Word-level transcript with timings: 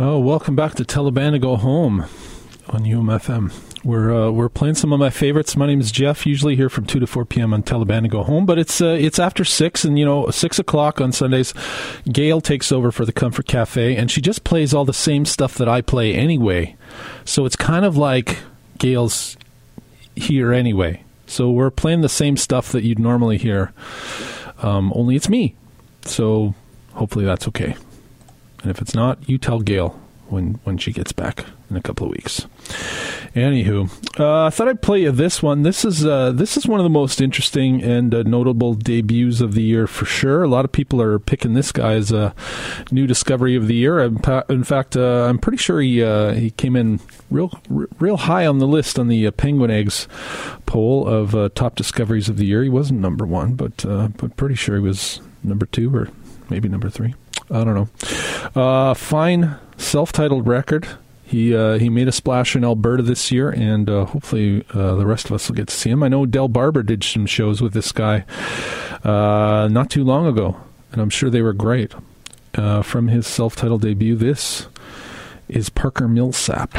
Oh, 0.00 0.20
welcome 0.20 0.54
back 0.54 0.74
to 0.76 0.84
Tell 0.84 1.06
the 1.06 1.10
Band 1.10 1.32
to 1.32 1.40
Go 1.40 1.56
Home 1.56 2.02
on 2.68 2.84
UMFM. 2.84 3.52
We're 3.82 4.14
uh, 4.14 4.30
we're 4.30 4.48
playing 4.48 4.76
some 4.76 4.92
of 4.92 5.00
my 5.00 5.10
favorites. 5.10 5.56
My 5.56 5.66
name 5.66 5.80
is 5.80 5.90
Jeff. 5.90 6.24
Usually 6.24 6.54
here 6.54 6.68
from 6.68 6.86
two 6.86 7.00
to 7.00 7.06
four 7.08 7.24
p.m. 7.24 7.52
on 7.52 7.64
Tell 7.64 7.80
the 7.80 7.84
Band 7.84 8.04
to 8.04 8.08
Go 8.08 8.22
Home, 8.22 8.46
but 8.46 8.60
it's 8.60 8.80
uh, 8.80 8.96
it's 8.96 9.18
after 9.18 9.44
six, 9.44 9.84
and 9.84 9.98
you 9.98 10.04
know 10.04 10.30
six 10.30 10.60
o'clock 10.60 11.00
on 11.00 11.10
Sundays. 11.10 11.52
Gail 12.12 12.40
takes 12.40 12.70
over 12.70 12.92
for 12.92 13.04
the 13.04 13.12
Comfort 13.12 13.48
Cafe, 13.48 13.96
and 13.96 14.08
she 14.08 14.20
just 14.20 14.44
plays 14.44 14.72
all 14.72 14.84
the 14.84 14.92
same 14.92 15.24
stuff 15.24 15.54
that 15.56 15.68
I 15.68 15.80
play 15.80 16.14
anyway. 16.14 16.76
So 17.24 17.44
it's 17.44 17.56
kind 17.56 17.84
of 17.84 17.96
like 17.96 18.38
Gail's 18.78 19.36
here 20.14 20.52
anyway. 20.52 21.02
So 21.26 21.50
we're 21.50 21.72
playing 21.72 22.02
the 22.02 22.08
same 22.08 22.36
stuff 22.36 22.70
that 22.70 22.84
you'd 22.84 23.00
normally 23.00 23.36
hear, 23.36 23.72
um, 24.62 24.92
only 24.94 25.16
it's 25.16 25.28
me. 25.28 25.56
So 26.02 26.54
hopefully 26.92 27.24
that's 27.24 27.48
okay. 27.48 27.74
And 28.62 28.70
if 28.70 28.80
it's 28.80 28.94
not, 28.94 29.28
you 29.28 29.38
tell 29.38 29.60
Gail 29.60 30.00
when 30.30 30.60
when 30.64 30.78
she 30.78 30.92
gets 30.92 31.12
back 31.12 31.44
in 31.70 31.76
a 31.76 31.82
couple 31.82 32.06
of 32.06 32.12
weeks. 32.12 32.46
Anywho, 33.34 33.90
uh, 34.18 34.46
I 34.46 34.50
thought 34.50 34.68
I'd 34.68 34.82
play 34.82 35.02
you 35.02 35.12
this 35.12 35.42
one. 35.42 35.62
This 35.62 35.84
is 35.84 36.04
uh, 36.04 36.32
this 36.32 36.56
is 36.56 36.66
one 36.66 36.80
of 36.80 36.84
the 36.84 36.90
most 36.90 37.20
interesting 37.20 37.82
and 37.82 38.14
uh, 38.14 38.22
notable 38.22 38.74
debuts 38.74 39.40
of 39.40 39.54
the 39.54 39.62
year 39.62 39.86
for 39.86 40.04
sure. 40.04 40.42
A 40.42 40.48
lot 40.48 40.64
of 40.64 40.72
people 40.72 41.00
are 41.00 41.18
picking 41.18 41.54
this 41.54 41.72
guy 41.72 41.94
as 41.94 42.10
a 42.10 42.34
new 42.90 43.06
discovery 43.06 43.54
of 43.54 43.68
the 43.68 43.74
year. 43.74 44.00
In 44.00 44.64
fact, 44.64 44.96
uh, 44.96 45.26
I'm 45.28 45.38
pretty 45.38 45.58
sure 45.58 45.80
he 45.80 46.02
uh, 46.02 46.32
he 46.32 46.50
came 46.50 46.76
in 46.76 47.00
real 47.30 47.60
real 47.68 48.16
high 48.16 48.46
on 48.46 48.58
the 48.58 48.66
list 48.66 48.98
on 48.98 49.08
the 49.08 49.26
uh, 49.26 49.30
Penguin 49.30 49.70
Eggs 49.70 50.08
poll 50.66 51.06
of 51.06 51.54
top 51.54 51.76
discoveries 51.76 52.28
of 52.28 52.36
the 52.36 52.46
year. 52.46 52.62
He 52.62 52.68
wasn't 52.68 53.00
number 53.00 53.26
one, 53.26 53.54
but 53.54 53.76
but 54.16 54.36
pretty 54.36 54.54
sure 54.54 54.76
he 54.76 54.82
was 54.82 55.20
number 55.42 55.66
two 55.66 55.94
or 55.94 56.08
maybe 56.50 56.68
number 56.68 56.90
three. 56.90 57.14
I 57.50 57.64
don't 57.64 57.74
know. 57.74 58.60
Uh, 58.60 58.94
fine 58.94 59.56
self-titled 59.76 60.46
record. 60.46 60.86
He 61.24 61.54
uh, 61.54 61.78
he 61.78 61.90
made 61.90 62.08
a 62.08 62.12
splash 62.12 62.56
in 62.56 62.64
Alberta 62.64 63.02
this 63.02 63.30
year, 63.30 63.50
and 63.50 63.88
uh, 63.90 64.06
hopefully 64.06 64.64
uh, 64.72 64.94
the 64.94 65.06
rest 65.06 65.26
of 65.26 65.32
us 65.32 65.48
will 65.48 65.56
get 65.56 65.68
to 65.68 65.74
see 65.74 65.90
him. 65.90 66.02
I 66.02 66.08
know 66.08 66.24
Del 66.24 66.48
Barber 66.48 66.82
did 66.82 67.04
some 67.04 67.26
shows 67.26 67.60
with 67.60 67.74
this 67.74 67.92
guy 67.92 68.24
uh, 69.04 69.68
not 69.70 69.90
too 69.90 70.04
long 70.04 70.26
ago, 70.26 70.56
and 70.92 71.02
I'm 71.02 71.10
sure 71.10 71.28
they 71.28 71.42
were 71.42 71.52
great. 71.52 71.92
Uh, 72.54 72.82
from 72.82 73.08
his 73.08 73.26
self-titled 73.26 73.82
debut, 73.82 74.16
this 74.16 74.68
is 75.48 75.68
Parker 75.68 76.08
Millsap. 76.08 76.74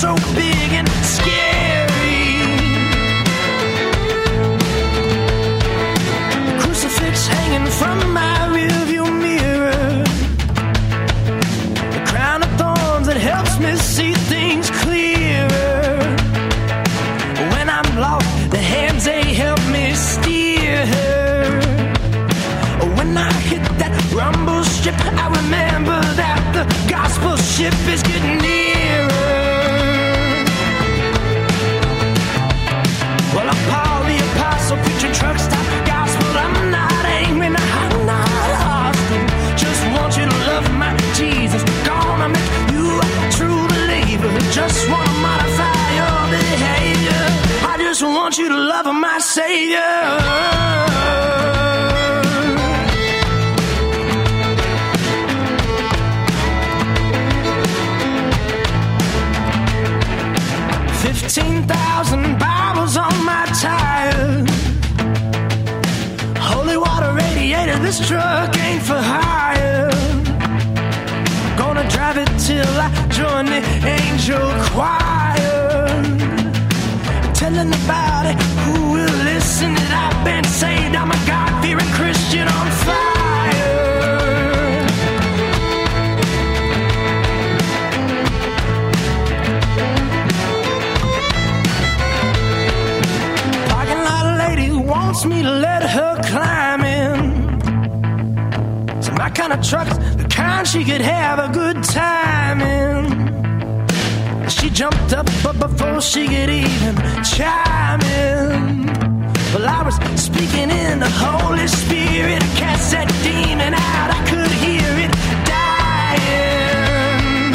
So 0.00 0.14
big 0.32 0.70
and 0.78 0.88
scary. 1.02 2.22
crucifix 6.60 7.26
hanging 7.26 7.66
from 7.66 8.12
my 8.12 8.36
rearview 8.54 9.06
mirror. 9.20 10.04
The 11.94 12.02
crown 12.10 12.44
of 12.44 12.50
thorns 12.60 13.08
that 13.08 13.16
helps 13.16 13.58
me 13.58 13.74
see 13.74 14.12
things 14.32 14.70
clearer. 14.82 15.98
When 17.54 17.68
I'm 17.68 17.90
lost, 17.98 18.52
the 18.52 18.62
hands 18.74 19.04
they 19.04 19.24
help 19.34 19.60
me 19.76 19.94
steer. 19.94 20.86
When 22.96 23.18
I 23.18 23.32
hit 23.50 23.64
that 23.82 23.96
rumble 24.14 24.62
strip, 24.62 25.00
I 25.24 25.26
remember 25.40 26.00
that 26.22 26.40
the 26.54 26.64
gospel 26.88 27.36
ship 27.36 27.74
is 27.88 28.04
getting 28.04 28.37
this 67.98 68.08
truck 68.08 68.56
ain't 68.58 68.82
for 68.82 68.94
hire. 68.94 69.90
Gonna 71.56 71.88
drive 71.90 72.18
it 72.18 72.28
till 72.38 72.66
I 72.66 72.90
join 73.10 73.46
the 73.46 73.62
angel 73.86 74.48
choir. 74.72 75.88
Telling 77.34 77.72
about 77.84 78.26
it, 78.26 78.36
who 78.64 78.92
will 78.92 79.24
listen 79.24 79.74
that 79.74 79.92
I've 80.04 80.24
been 80.24 80.44
saved? 80.44 80.94
I'm 80.94 81.10
a 81.10 81.26
God 81.26 81.62
fearing 81.62 81.92
Christian 81.94 82.48
on 82.48 82.70
fire. 82.86 83.06
Wants 94.86 95.24
me 95.26 95.42
to 95.42 95.50
let 95.50 95.77
kind 99.38 99.52
of 99.52 99.62
truck's 99.62 99.96
the 100.16 100.24
kind 100.24 100.66
she 100.66 100.82
could 100.84 101.00
have 101.00 101.38
a 101.38 101.48
good 101.52 101.84
time 101.84 102.60
in. 102.60 103.06
She 104.48 104.68
jumped 104.68 105.12
up, 105.12 105.28
but 105.44 105.56
before 105.60 106.00
she 106.00 106.26
could 106.26 106.50
even 106.50 106.96
chime 107.22 108.00
in. 108.00 108.86
Well, 109.54 109.68
I 109.68 109.82
was 109.84 109.94
speaking 110.20 110.70
in 110.70 110.98
the 110.98 111.08
Holy 111.08 111.68
Spirit. 111.68 112.42
I 112.42 112.46
cast 112.58 112.90
that 112.90 113.06
demon 113.22 113.74
out. 113.74 114.10
I 114.18 114.20
could 114.26 114.50
hear 114.64 114.90
it 115.06 115.12
dying. 115.46 117.54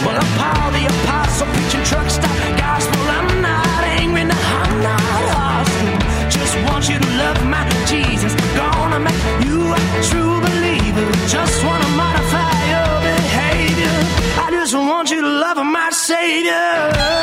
Well, 0.00 0.16
I'm 0.16 0.30
Paul 0.40 0.72
the 0.72 0.86
Apostle, 0.96 1.46
preaching 1.52 1.84
truck 1.84 2.08
stop 2.08 2.32
gospel. 2.56 3.04
I'm 3.18 3.28
not 3.42 3.84
angry, 4.00 4.24
no, 4.24 4.34
I'm 4.34 4.80
not 4.80 5.28
hostile. 5.36 6.00
Just 6.30 6.56
want 6.64 6.88
you 6.88 6.96
to 6.98 7.08
love 7.20 7.44
my 7.44 7.68
Jesus. 7.86 8.32
Make 8.98 9.44
you 9.44 9.72
a 9.72 9.78
true 10.08 10.40
believer. 10.40 11.06
Just 11.26 11.64
wanna 11.64 11.88
modify 11.96 12.54
your 12.72 12.92
behavior. 13.10 13.96
I 14.40 14.48
just 14.52 14.74
want 14.74 15.10
you 15.10 15.20
to 15.20 15.26
love 15.26 15.56
my 15.56 15.90
Savior. 15.90 17.13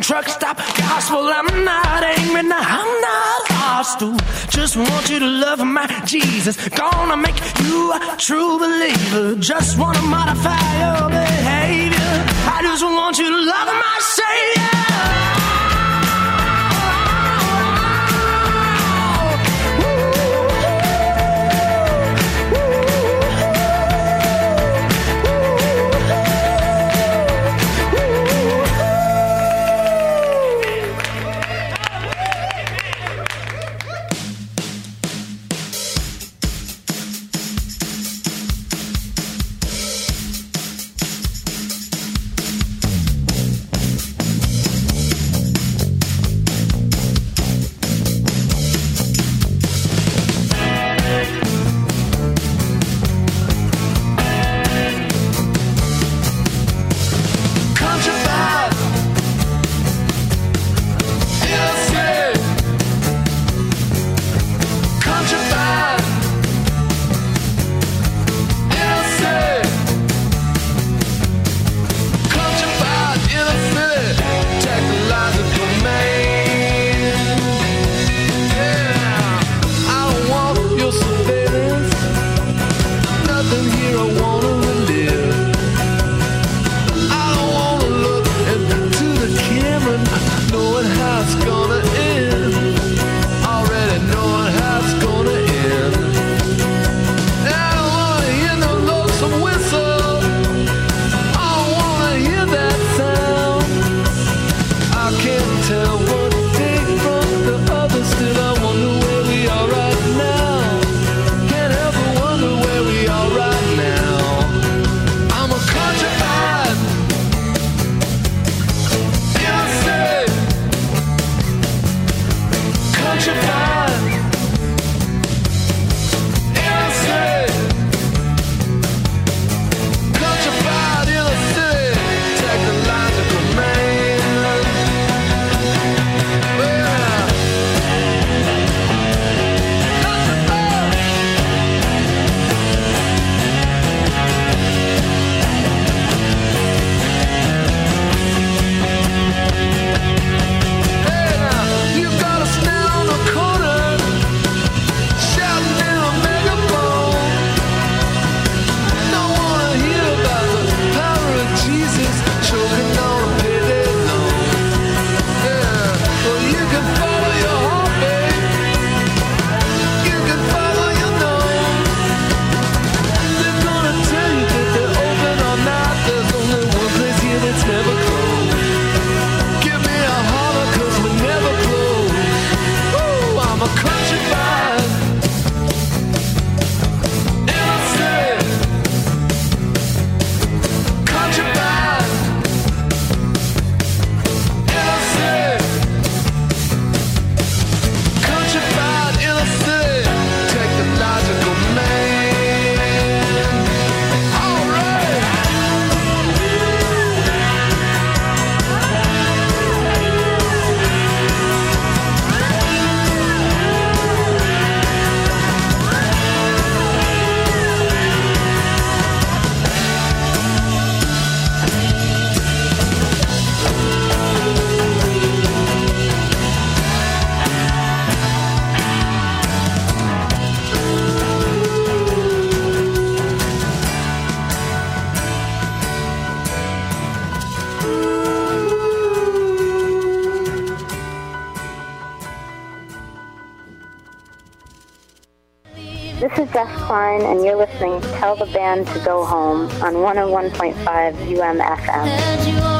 Truck 0.00 0.28
stop 0.28 0.56
gospel. 0.56 1.18
I'm 1.18 1.64
not 1.64 2.02
angry, 2.02 2.42
no, 2.42 2.56
I'm 2.56 3.00
not 3.00 3.42
hostile. 3.48 4.16
Just 4.48 4.76
want 4.76 5.10
you 5.10 5.18
to 5.18 5.26
love 5.26 5.64
my 5.64 5.86
Jesus. 6.06 6.56
Gonna 6.70 7.16
make 7.16 7.36
you 7.64 7.92
a 7.92 8.16
true 8.16 8.58
believer. 8.58 9.36
Just 9.36 9.78
wanna 9.78 10.02
modify 10.02 10.58
your 10.84 11.10
behavior. 11.10 12.12
I 12.56 12.60
just 12.62 12.82
want 12.82 13.18
you 13.18 13.28
to 13.28 13.40
love 13.44 13.66
my 13.66 13.98
Savior. 14.00 14.79
Tell 248.30 248.46
the 248.46 248.52
Band 248.52 248.86
to 248.86 249.00
Go 249.00 249.24
Home 249.24 249.62
on 249.82 249.94
101.5 249.94 250.74
UMFM. 251.34 252.79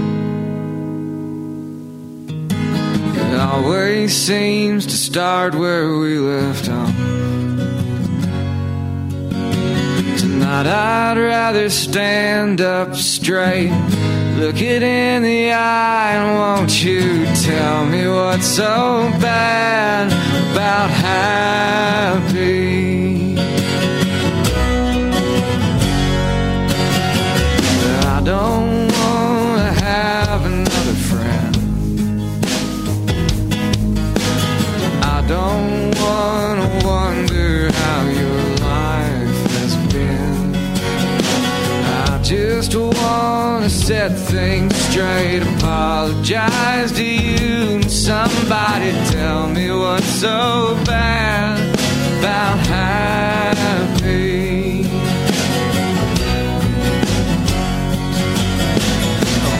always 3.63 4.15
seems 4.15 4.85
to 4.85 4.97
start 4.97 5.53
where 5.53 5.95
we 5.97 6.17
left 6.17 6.67
off. 6.69 6.95
Tonight 10.19 10.67
I'd 10.67 11.17
rather 11.17 11.69
stand 11.69 12.61
up 12.61 12.95
straight, 12.95 13.71
look 14.37 14.61
it 14.61 14.83
in 14.83 15.23
the 15.23 15.51
eye, 15.51 16.13
and 16.13 16.37
won't 16.37 16.83
you 16.83 17.25
tell 17.35 17.85
me 17.85 18.07
what's 18.07 18.47
so 18.47 19.11
bad 19.19 20.07
about 20.51 20.89
happy? 20.89 22.70
Set 43.71 44.11
things 44.11 44.75
straight. 44.75 45.41
Apologize 45.57 46.91
to 46.91 47.03
you 47.03 47.75
and 47.75 47.91
somebody 47.91 48.91
tell 49.11 49.47
me 49.47 49.71
what's 49.71 50.05
so 50.05 50.77
bad 50.85 51.57
about 52.19 52.57
happy. 52.67 53.71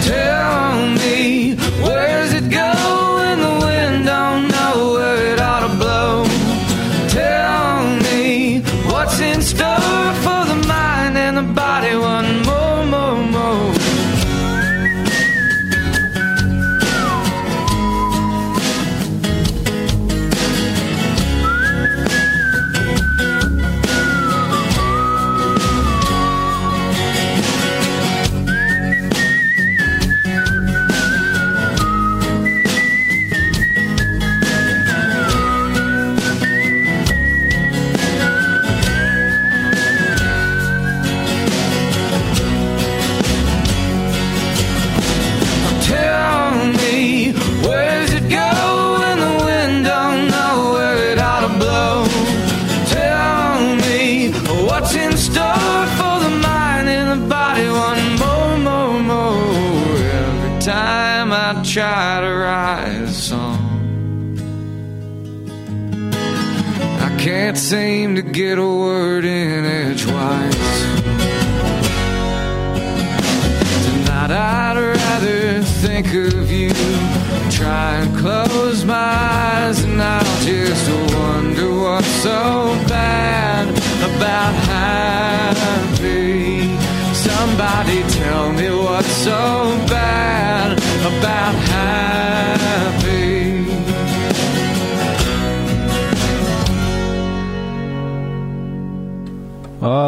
Tell 0.06 0.88
me 1.00 1.56
where's 1.82 2.11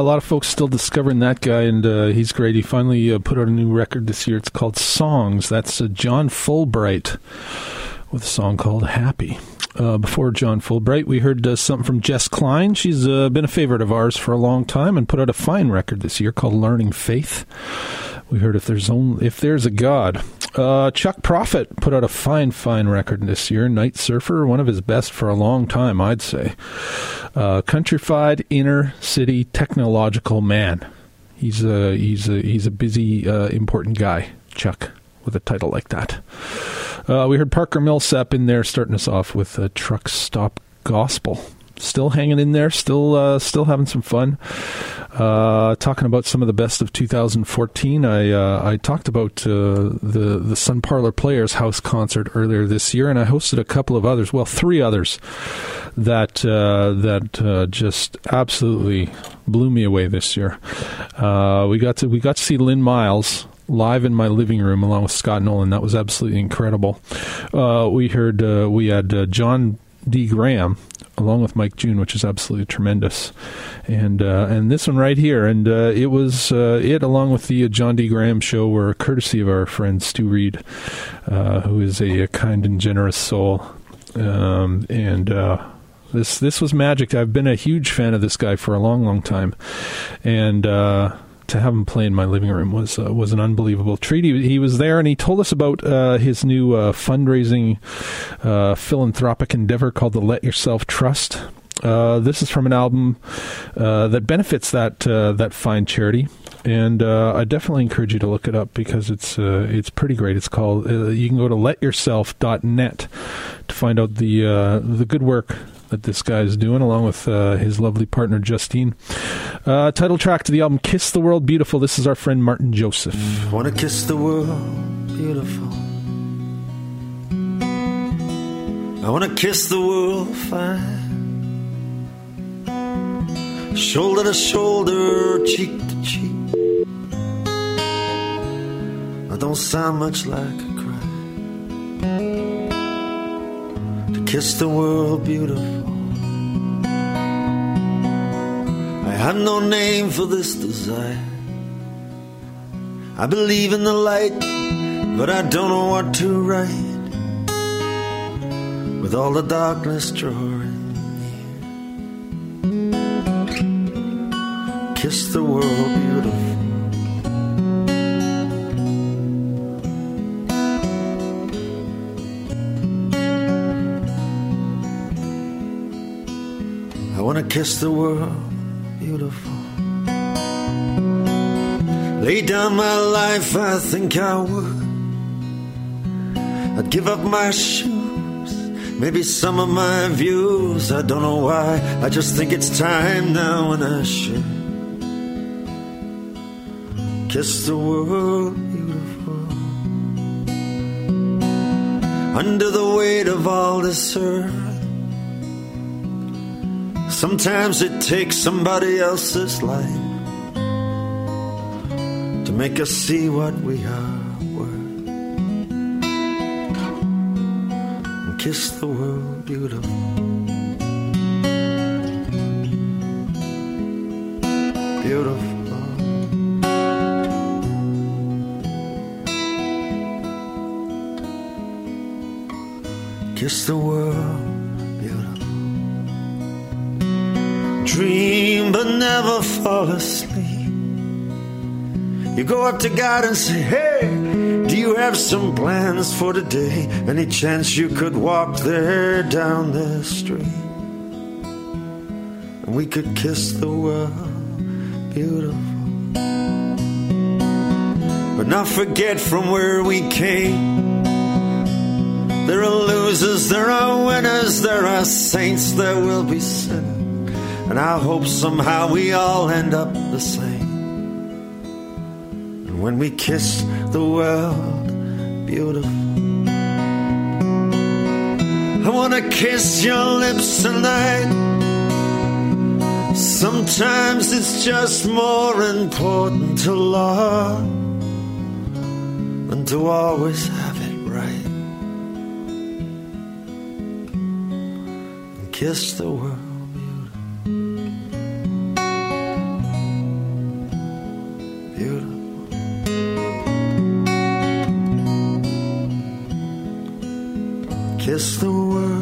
a 0.04 0.06
lot 0.06 0.18
of 0.18 0.24
folks 0.26 0.50
still 0.50 0.68
discovering 0.68 1.20
that 1.20 1.40
guy, 1.40 1.62
and 1.62 1.86
uh, 1.86 2.08
he's 2.08 2.34
great. 2.34 2.56
He 2.56 2.62
finally 2.62 3.10
uh, 3.10 3.20
put 3.20 3.38
out 3.38 3.48
a 3.48 3.52
new 3.52 3.72
record 3.72 4.06
this 4.06 4.28
year. 4.28 4.36
It's 4.36 4.50
called 4.50 4.76
Songs. 4.76 5.48
That's 5.48 5.80
uh, 5.80 5.88
John 5.88 6.28
Fullbright 6.28 7.18
with 8.12 8.24
a 8.24 8.28
song 8.28 8.58
called 8.58 8.86
Happy. 8.86 9.40
Uh, 9.76 9.98
before 9.98 10.32
John 10.32 10.60
Fullbright, 10.60 11.06
we 11.06 11.20
heard 11.20 11.48
uh, 11.48 11.56
something 11.56 11.86
from 11.86 12.02
Jess 12.02 12.28
Klein. 12.28 12.74
She's 12.74 13.08
been 13.08 13.46
a 13.46 13.48
favorite 13.48 13.82
of 13.82 13.94
ours 13.94 14.18
for 14.18 14.34
a 14.34 14.38
long 14.38 14.66
time 14.66 14.98
and 14.98 15.08
put 15.08 15.22
out 15.22 15.30
a 15.30 15.34
fine 15.34 15.70
record 15.70 16.02
this 16.02 16.20
year 16.20 16.34
called 16.34 16.54
Learning 16.54 16.92
Faith. 16.92 17.46
We 18.34 18.40
heard 18.40 18.56
if 18.56 18.66
there's 18.66 18.90
only 18.90 19.28
if 19.28 19.40
there's 19.40 19.68
a 19.68 19.70
God. 19.70 20.24
Uh, 20.56 20.90
Chuck 20.90 21.22
Prophet 21.22 21.76
put 21.76 21.94
out 21.94 22.04
a 22.04 22.08
fine, 22.08 22.50
fine 22.50 22.88
record 22.88 23.28
this 23.28 23.52
year. 23.52 23.70
Night 23.70 23.96
Surfer, 23.96 24.48
one 24.48 24.60
of 24.60 24.66
his 24.66 24.82
best 24.82 25.12
for 25.12 25.30
a 25.30 25.36
long 25.36 25.68
time, 25.68 26.02
I'd 26.02 26.20
say. 26.20 26.56
Uh, 27.36 27.62
countrified 27.62 28.44
inner 28.50 28.96
city 29.00 29.44
technological 29.44 30.42
man. 30.42 30.84
He's 31.36 31.64
a 31.64 31.96
he's 31.96 32.28
a 32.28 32.42
he's 32.42 32.66
a 32.66 32.72
busy, 32.72 33.30
uh, 33.30 33.50
important 33.50 34.00
guy. 34.00 34.30
Chuck 34.56 34.90
with 35.26 35.36
a 35.36 35.40
title 35.40 35.70
like 35.70 35.90
that. 35.90 36.20
Uh, 37.08 37.28
we 37.30 37.38
heard 37.38 37.52
Parker 37.52 37.80
Millsap 37.80 38.34
in 38.34 38.48
there, 38.48 38.64
starting 38.64 38.96
us 38.96 39.08
off 39.08 39.36
with 39.36 39.60
a 39.60 39.70
truck 39.70 40.10
stop 40.10 40.60
gospel 40.84 41.40
still 41.84 42.12
hanging 42.12 42.40
in 42.40 42.52
there, 42.52 42.70
still 42.70 43.16
uh, 43.16 43.40
still 43.40 43.66
having 43.66 43.86
some 43.86 44.02
fun. 44.02 44.38
Uh, 45.12 45.76
talking 45.76 46.08
about 46.08 46.26
some 46.26 46.42
of 46.42 46.48
the 46.48 46.54
best 46.54 46.82
of 46.82 46.92
2014. 46.92 48.06
I 48.06 48.32
uh, 48.32 48.62
I 48.64 48.78
talked 48.78 49.08
about 49.08 49.46
uh, 49.46 49.92
the 50.02 50.42
the 50.44 50.56
Sun 50.56 50.82
Parlor 50.82 51.12
Players 51.12 51.54
House 51.54 51.80
concert 51.80 52.30
earlier 52.34 52.66
this 52.66 52.94
year, 52.94 53.10
and 53.10 53.20
I 53.20 53.26
hosted 53.26 53.60
a 53.60 53.64
couple 53.64 53.96
of 53.96 54.06
others. 54.06 54.34
Well, 54.34 54.46
three 54.46 54.82
others 54.82 55.20
that 55.96 56.44
uh, 56.44 56.94
that 56.94 57.42
uh, 57.42 57.68
just 57.68 58.18
absolutely 58.32 59.12
blew 59.48 59.70
me 59.70 59.84
away 59.84 60.08
this 60.08 60.36
year. 60.36 60.58
we 61.68 61.78
got 61.78 61.98
to 61.98 62.08
we 62.08 62.20
got 62.20 62.38
to 62.38 62.44
see 62.44 62.58
Lynn 62.58 62.82
Miles 62.82 63.46
live 63.68 64.06
in 64.06 64.14
my 64.14 64.28
living 64.28 64.62
room 64.62 64.84
along 64.84 65.04
with 65.04 65.12
Scott 65.12 65.42
Nolan. 65.42 65.70
That 65.70 65.82
was 65.82 65.96
absolutely 65.96 66.40
incredible. 66.40 67.00
Uh, 67.54 67.90
we 67.92 68.08
heard 68.08 68.42
uh, 68.42 68.70
we 68.70 68.88
had 68.88 69.14
uh, 69.14 69.26
John 69.26 69.80
D. 70.08 70.28
Graham 70.28 70.78
along 71.18 71.42
with 71.42 71.56
Mike 71.56 71.76
June, 71.76 72.00
which 72.00 72.16
is 72.16 72.26
absolutely 72.26 72.66
tremendous. 72.66 73.32
And 73.88 74.22
uh, 74.22 74.48
and 74.50 74.72
this 74.72 74.88
one 74.88 74.98
right 74.98 75.18
here, 75.18 75.46
and 75.46 75.68
uh, 75.68 75.92
it 75.94 76.08
was 76.08 76.52
uh, 76.52 76.80
it 76.84 77.04
along 77.04 77.32
with 77.32 77.48
the 77.48 77.66
uh, 77.66 77.68
John 77.68 77.96
D. 77.96 78.08
Graham 78.08 78.40
show, 78.40 78.68
were 78.68 78.94
courtesy 78.94 79.40
of 79.40 79.50
our 79.50 79.66
friend 79.66 80.02
Stu 80.02 80.28
Reed, 80.28 80.64
uh, 81.28 81.62
who 81.62 81.82
is 81.82 82.02
a, 82.02 82.22
a, 82.22 82.28
kind 82.28 82.66
and 82.66 82.80
generous 82.80 83.18
soul, 83.18 83.66
um, 84.16 84.86
and. 84.90 85.32
Uh, 85.32 85.70
this 86.14 86.38
this 86.38 86.62
was 86.62 86.76
magic. 86.76 87.16
I've 87.16 87.34
been 87.34 87.48
a 87.48 87.56
huge 87.56 87.90
fan 87.90 88.14
of 88.14 88.22
this 88.22 88.38
guy 88.38 88.56
for 88.56 88.76
a 88.76 88.80
long, 88.80 89.04
long 89.04 89.24
time, 89.24 89.56
and 90.24 90.64
to 91.48 91.60
have 91.60 91.74
him 91.74 91.86
play 91.86 92.06
in 92.06 92.14
my 92.14 92.26
living 92.26 92.50
room 92.50 92.72
was 92.72 92.98
uh, 92.98 93.14
was 93.14 93.34
an 93.34 93.40
unbelievable 93.40 93.98
treat. 93.98 94.24
He, 94.24 94.48
he, 94.48 94.60
was 94.60 94.78
there 94.78 95.00
and 95.00 95.08
he 95.08 95.16
told 95.16 95.40
us 95.40 95.52
about 95.52 95.84
uh, 95.84 96.18
his 96.18 96.46
new 96.46 96.74
uh, 96.74 96.92
fundraising 96.92 97.78
uh, 98.44 98.76
philanthropic 98.76 99.54
endeavor 99.54 99.92
called 99.92 100.14
the 100.14 100.22
Let 100.22 100.44
Yourself 100.44 100.86
Trust. 100.86 101.42
Uh, 101.82 102.20
this 102.20 102.42
is 102.42 102.50
from 102.50 102.66
an 102.66 102.74
album 102.74 103.18
that 103.76 104.26
benefits 104.26 104.72
that 104.72 105.02
that 105.02 105.54
fine 105.54 105.86
charity, 105.86 106.28
and 106.64 107.04
I 107.04 107.44
definitely 107.44 107.84
encourage 107.84 108.14
you 108.14 108.20
to 108.20 108.28
look 108.28 108.48
it 108.48 108.56
up 108.56 108.74
because 108.74 109.10
it's 109.10 109.38
it's 109.38 109.90
pretty 109.90 110.16
great. 110.16 110.38
It's 110.38 110.48
called. 110.48 110.90
you 110.90 111.28
can 111.28 111.38
go 111.38 111.50
to 111.50 111.56
letyourself.net 111.56 113.08
to 113.68 113.76
find 113.76 114.00
out 114.00 114.16
the 114.16 114.42
the 114.82 115.06
good 115.06 115.24
work 115.24 115.58
that 115.94 116.04
this 116.04 116.24
guy 116.24 116.42
is 116.42 116.58
doing, 116.58 116.82
along 116.82 117.06
with 117.06 117.28
uh, 117.28 117.56
his 117.58 117.80
lovely 117.80 118.08
partner 118.08 118.40
Justine. 118.40 118.96
Uh, 119.64 119.92
title 119.92 120.18
track 120.18 120.42
to 120.44 120.52
the 120.52 120.60
album 120.62 120.80
"Kiss 120.80 121.12
the 121.12 121.20
World 121.20 121.46
Beautiful." 121.46 121.80
This 121.80 122.00
is 122.00 122.08
our 122.08 122.16
friend 122.16 122.44
Martyn 122.44 122.74
Joseph. 122.74 123.16
I 123.48 123.52
Wanna 123.54 123.72
kiss 123.72 124.06
the 124.06 124.18
world 124.18 124.48
beautiful. 125.08 125.70
I 129.06 129.10
wanna 129.10 129.36
kiss 129.36 129.70
the 129.70 129.80
world 129.80 130.36
fine. 130.50 131.02
Shoulder 133.76 134.24
to 134.24 134.34
shoulder, 134.34 135.46
cheek 135.46 135.78
to 135.78 136.04
cheek. 136.04 136.32
I 139.32 139.38
don't 139.38 139.56
sound 139.56 140.00
much 140.00 140.26
like 140.26 140.40
a 140.40 140.74
cry 140.82 142.43
kiss 144.34 144.56
the 144.56 144.68
world 144.68 145.24
beautiful. 145.24 145.84
I 149.12 149.14
have 149.26 149.36
no 149.36 149.60
name 149.60 150.10
for 150.10 150.26
this 150.26 150.56
desire. 150.56 151.24
I 153.16 153.28
believe 153.28 153.74
in 153.74 153.84
the 153.84 153.94
light, 153.94 154.40
but 155.20 155.30
I 155.30 155.44
don't 155.44 155.70
know 155.70 155.90
what 155.90 156.16
to 156.16 156.42
write. 156.42 157.02
With 159.04 159.14
all 159.14 159.34
the 159.34 159.44
darkness 159.44 160.10
drawing 160.10 160.82
kiss 164.96 165.32
the 165.32 165.44
world 165.44 165.90
beautiful. 166.02 166.73
Wanna 177.24 177.44
kiss 177.44 177.80
the 177.80 177.90
world 177.90 178.54
beautiful. 179.00 179.52
Lay 182.22 182.42
down 182.42 182.76
my 182.76 182.98
life, 182.98 183.56
I 183.56 183.78
think 183.80 184.18
I 184.18 184.36
would. 184.40 184.82
I'd 186.78 186.90
give 186.90 187.08
up 187.08 187.20
my 187.20 187.52
shoes, 187.52 188.52
maybe 189.00 189.24
some 189.24 189.60
of 189.60 189.70
my 189.70 190.08
views. 190.10 190.92
I 190.92 191.02
don't 191.02 191.22
know 191.22 191.42
why, 191.50 191.82
I 192.02 192.10
just 192.10 192.36
think 192.36 192.54
it's 192.54 192.78
time 192.78 193.34
now, 193.34 193.74
and 193.74 193.84
I 193.84 194.04
should 194.04 194.46
kiss 197.30 197.66
the 197.66 197.78
world 197.78 198.56
beautiful. 198.74 199.42
Under 202.42 202.70
the 202.72 202.88
weight 202.98 203.28
of 203.28 203.48
all 203.48 203.80
this 203.82 204.16
earth 204.16 204.63
Sometimes 207.24 207.82
it 207.82 208.02
takes 208.02 208.36
somebody 208.36 209.00
else's 209.00 209.64
life 209.64 209.88
to 212.46 212.52
make 212.52 212.82
us 212.82 212.90
see 212.90 213.30
what 213.30 213.54
we 213.62 213.82
are 213.86 214.20
worth 214.58 215.08
and 218.28 218.38
kiss 218.42 218.72
the 218.72 218.88
world 218.88 219.46
beautiful. 219.46 219.90
Beautiful. 225.02 225.54
Kiss 233.38 233.66
the 233.66 233.78
world 233.78 234.43
dream 237.94 238.72
but 238.72 238.88
never 238.98 239.42
fall 239.44 239.88
asleep. 239.90 240.68
You 242.36 242.44
go 242.44 242.66
up 242.66 242.80
to 242.80 242.90
God 242.90 243.26
and 243.26 243.38
say, 243.38 243.62
Hey, 243.62 244.02
do 244.68 244.76
you 244.76 244.96
have 244.96 245.16
some 245.16 245.54
plans 245.54 246.12
for 246.18 246.34
today? 246.34 246.88
Any 247.08 247.28
chance 247.28 247.78
you 247.78 247.90
could 247.90 248.18
walk 248.18 248.58
there 248.58 249.22
down 249.22 249.72
the 249.72 250.04
street? 250.04 250.42
And 252.64 252.76
we 252.76 252.88
could 252.88 253.16
kiss 253.16 253.54
the 253.54 253.70
world 253.72 254.34
beautiful. 255.14 255.60
But 258.38 258.48
not 258.48 258.68
forget 258.68 259.20
from 259.20 259.52
where 259.52 259.84
we 259.84 260.10
came. 260.10 261.04
There 262.48 262.64
are 262.64 262.76
losers, 262.76 263.50
there 263.50 263.70
are 263.70 264.06
winners, 264.06 264.62
there 264.62 264.88
are 264.88 265.06
saints, 265.06 265.74
there 265.74 265.96
will 265.96 266.24
be 266.24 266.40
sinners. 266.40 267.13
And 267.70 267.80
I 267.80 267.98
hope 267.98 268.26
somehow 268.26 268.92
we 268.92 269.14
all 269.14 269.50
end 269.50 269.74
up 269.74 269.94
the 269.94 270.20
same. 270.20 270.70
And 272.68 272.82
when 272.82 273.00
we 273.00 273.10
kiss 273.10 273.64
the 273.92 274.04
world, 274.04 275.46
beautiful. 275.46 275.90
I 278.86 278.90
wanna 278.90 279.30
kiss 279.30 279.84
your 279.84 280.06
lips 280.24 280.62
tonight. 280.62 281.30
Sometimes 283.16 284.34
it's 284.34 284.66
just 284.66 285.08
more 285.08 285.64
important 285.64 286.60
to 286.60 286.74
love 286.74 287.64
than 289.50 289.66
to 289.68 289.88
always 289.88 290.48
have 290.48 290.78
it 290.82 290.96
right. 291.10 291.46
And 295.40 295.52
kiss 295.54 295.94
the 295.94 296.10
world. 296.12 296.53
Kiss 308.14 308.38
the 308.38 308.52
world, 308.52 308.93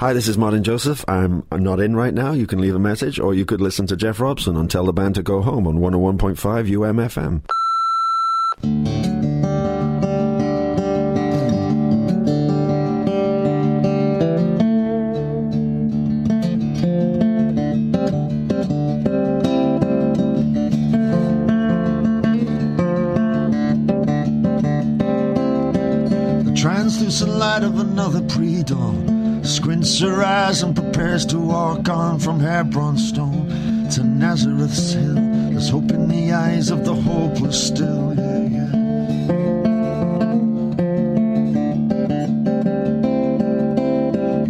Hi, 0.00 0.14
this 0.14 0.28
is 0.28 0.38
Martyn 0.38 0.64
Joseph. 0.64 1.04
I'm, 1.08 1.46
I'm 1.52 1.62
not 1.62 1.78
in 1.78 1.94
right 1.94 2.14
now. 2.14 2.32
You 2.32 2.46
can 2.46 2.58
leave 2.58 2.74
a 2.74 2.78
message, 2.78 3.20
or 3.20 3.34
you 3.34 3.44
could 3.44 3.60
listen 3.60 3.86
to 3.88 3.98
Jeff 3.98 4.18
Robson 4.18 4.56
and 4.56 4.70
tell 4.70 4.86
the 4.86 4.94
band 4.94 5.16
to 5.16 5.22
go 5.22 5.42
home 5.42 5.66
on 5.66 5.76
101.5 5.76 7.42
UMFM. 8.62 9.09
Squints 29.84 30.00
her 30.00 30.22
eyes 30.22 30.62
and 30.62 30.74
prepares 30.76 31.24
to 31.26 31.38
walk 31.38 31.88
on 31.88 32.18
from 32.18 32.38
Hebron 32.40 32.98
stone 32.98 33.88
to 33.90 34.02
Nazareth's 34.04 34.92
hill. 34.92 35.14
There's 35.14 35.70
hope 35.70 35.90
in 35.90 36.08
the 36.08 36.32
eyes 36.32 36.70
of 36.70 36.84
the 36.84 36.94
hopeless 36.94 37.66
still. 37.68 38.14
Yeah, 38.14 38.40
yeah. 38.56 38.70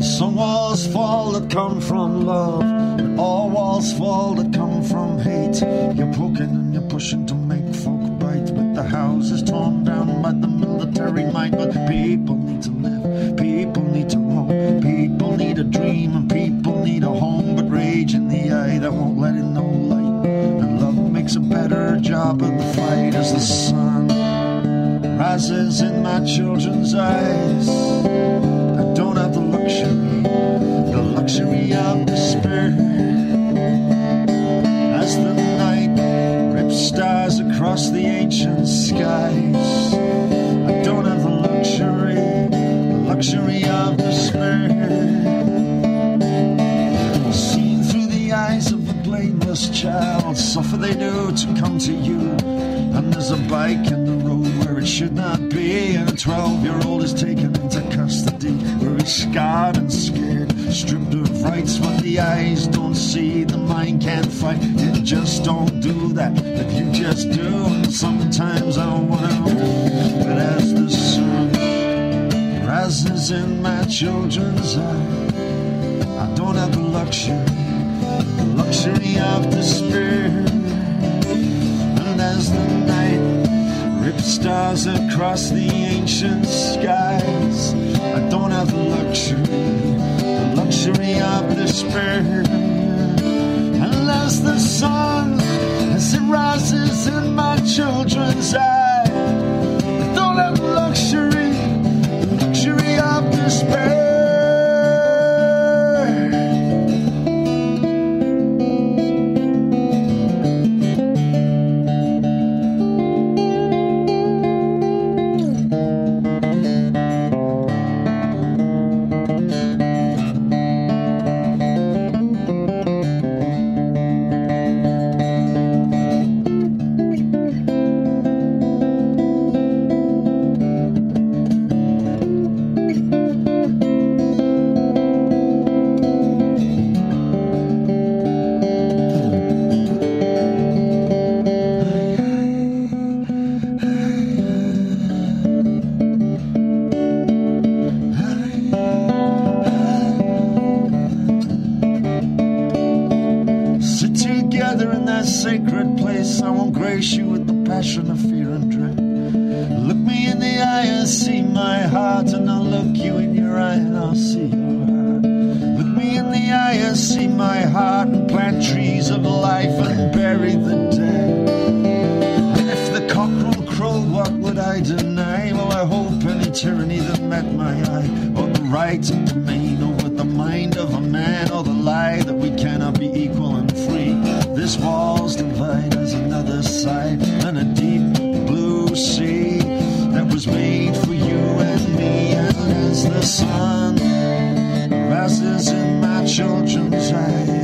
Some 0.00 0.34
walls 0.34 0.86
fall 0.88 1.32
that 1.32 1.50
come 1.50 1.80
from 1.80 2.26
love, 2.26 2.62
and 2.62 3.20
all 3.20 3.50
walls 3.50 3.92
fall 3.96 4.34
that 4.34 4.52
come 4.52 4.82
from 4.82 5.18
hate. 5.18 5.60
You're 5.96 6.12
poking 6.14 6.59
scarred 59.30 59.76
and 59.76 59.92
scared, 59.92 60.50
stripped 60.72 61.14
of 61.14 61.42
rights. 61.44 61.78
What 61.78 62.02
the 62.02 62.18
eyes 62.18 62.66
don't 62.66 62.96
see, 62.96 63.44
the 63.44 63.58
mind 63.58 64.02
can't 64.02 64.26
fight. 64.26 64.58
It 64.60 65.04
just 65.04 65.44
don't 65.44 65.80
do 65.80 66.12
that, 66.14 66.34
that 66.34 66.72
you 66.72 66.90
just 66.90 67.30
do. 67.30 67.46
And 67.66 67.92
sometimes 67.92 68.76
I 68.76 68.92
wanna 68.98 69.54
that 70.24 70.38
as 70.38 70.74
the 70.74 70.90
sun 70.90 71.52
rises 72.66 73.30
in 73.30 73.62
my 73.62 73.84
children's 73.84 74.76
eye, 74.76 75.26
I 76.24 76.34
don't 76.34 76.56
have 76.56 76.72
the 76.72 76.80
luxury, 76.80 77.44
the 78.36 78.46
luxury 78.56 79.18
of 79.18 79.48
despair. 79.50 80.44
And 82.02 82.20
as 82.20 82.50
the 82.50 82.66
night 82.86 83.09
stars 84.18 84.86
across 84.86 85.50
the 85.50 85.68
ancient 85.68 86.46
skies, 86.46 87.74
I 87.74 88.28
don't 88.28 88.50
have 88.50 88.70
the 88.70 88.82
luxury, 88.82 89.42
the 89.42 90.54
luxury 90.56 91.20
of 91.20 91.56
despair. 91.56 92.20
Unless 93.82 94.40
the 94.40 94.58
sun, 94.58 95.40
as 95.94 96.14
it 96.14 96.22
rises 96.22 97.06
in 97.06 97.34
my 97.34 97.56
children's 97.58 98.54
eyes, 98.54 99.10
I 99.10 100.14
don't 100.14 100.36
have 100.36 100.56
the 100.56 100.66
luxury, 100.66 101.52
the 102.26 102.44
luxury 102.44 102.98
of 102.98 103.30
despair. 103.30 104.09
Sacred 155.40 155.96
place. 155.96 156.42
I 156.42 156.50
won't 156.50 156.74
grace 156.74 157.12
you 157.12 157.24
with 157.24 157.46
the 157.46 157.64
passion 157.64 158.10
of 158.10 158.20
fear 158.20 158.50
and 158.50 158.70
dread. 158.70 159.00
Look 159.88 159.96
me 159.96 160.30
in 160.30 160.38
the 160.38 160.58
eye 160.60 160.84
and 160.84 161.08
see 161.08 161.40
my 161.40 161.78
heart, 161.78 162.28
and 162.34 162.50
I'll 162.50 162.62
look 162.62 162.94
you 162.94 163.16
in 163.16 163.34
your 163.34 163.58
eye 163.58 163.76
and 163.76 163.96
I'll 163.96 164.14
see 164.14 164.48
your 164.48 164.84
heart. 164.84 165.22
Look 165.78 165.90
me 165.96 166.18
in 166.18 166.30
the 166.30 166.52
eye 166.52 166.74
and 166.74 166.94
see 166.94 167.26
my 167.26 167.60
heart, 167.62 168.08
and 168.08 168.28
plant 168.28 168.62
trees 168.62 169.08
of 169.08 169.22
life 169.22 169.76
and 169.88 170.12
bury 170.12 170.56
the 170.56 170.76
dead. 170.94 171.48
And 172.58 172.68
if 172.68 172.92
the 172.92 173.08
cockerel 173.08 173.66
crowed, 173.66 174.10
what 174.12 174.30
would 174.32 174.58
I 174.58 174.82
deny? 174.82 175.54
Well, 175.54 175.72
I 175.72 175.86
hope 175.86 176.22
any 176.26 176.50
tyranny 176.50 176.98
that 176.98 177.22
met 177.22 177.50
my 177.54 177.80
eye, 177.96 178.10
or 178.36 178.46
the 178.46 178.66
right 178.68 179.02
to 179.04 179.24
domain 179.24 179.82
over 179.82 180.10
the 180.10 180.24
mind 180.24 180.76
of 180.76 180.92
a 180.92 181.00
man, 181.00 181.50
or 181.50 181.62
the 181.62 181.72
lie 181.72 182.20
that 182.24 182.34
we 182.34 182.50
cannot 182.56 182.98
be 182.98 183.06
equal 183.06 183.56
and 183.56 183.70
free. 183.86 184.12
This 184.54 184.76
wall's 184.76 185.09
made 190.50 190.96
for 190.96 191.14
you 191.14 191.38
and 191.70 191.94
me, 191.96 192.32
and 192.32 192.56
as 192.88 193.08
the 193.08 193.22
sun. 193.22 193.96
Rises 195.10 195.68
in 195.68 196.00
my 196.00 196.24
children's 196.24 197.12
eyes, 197.12 197.59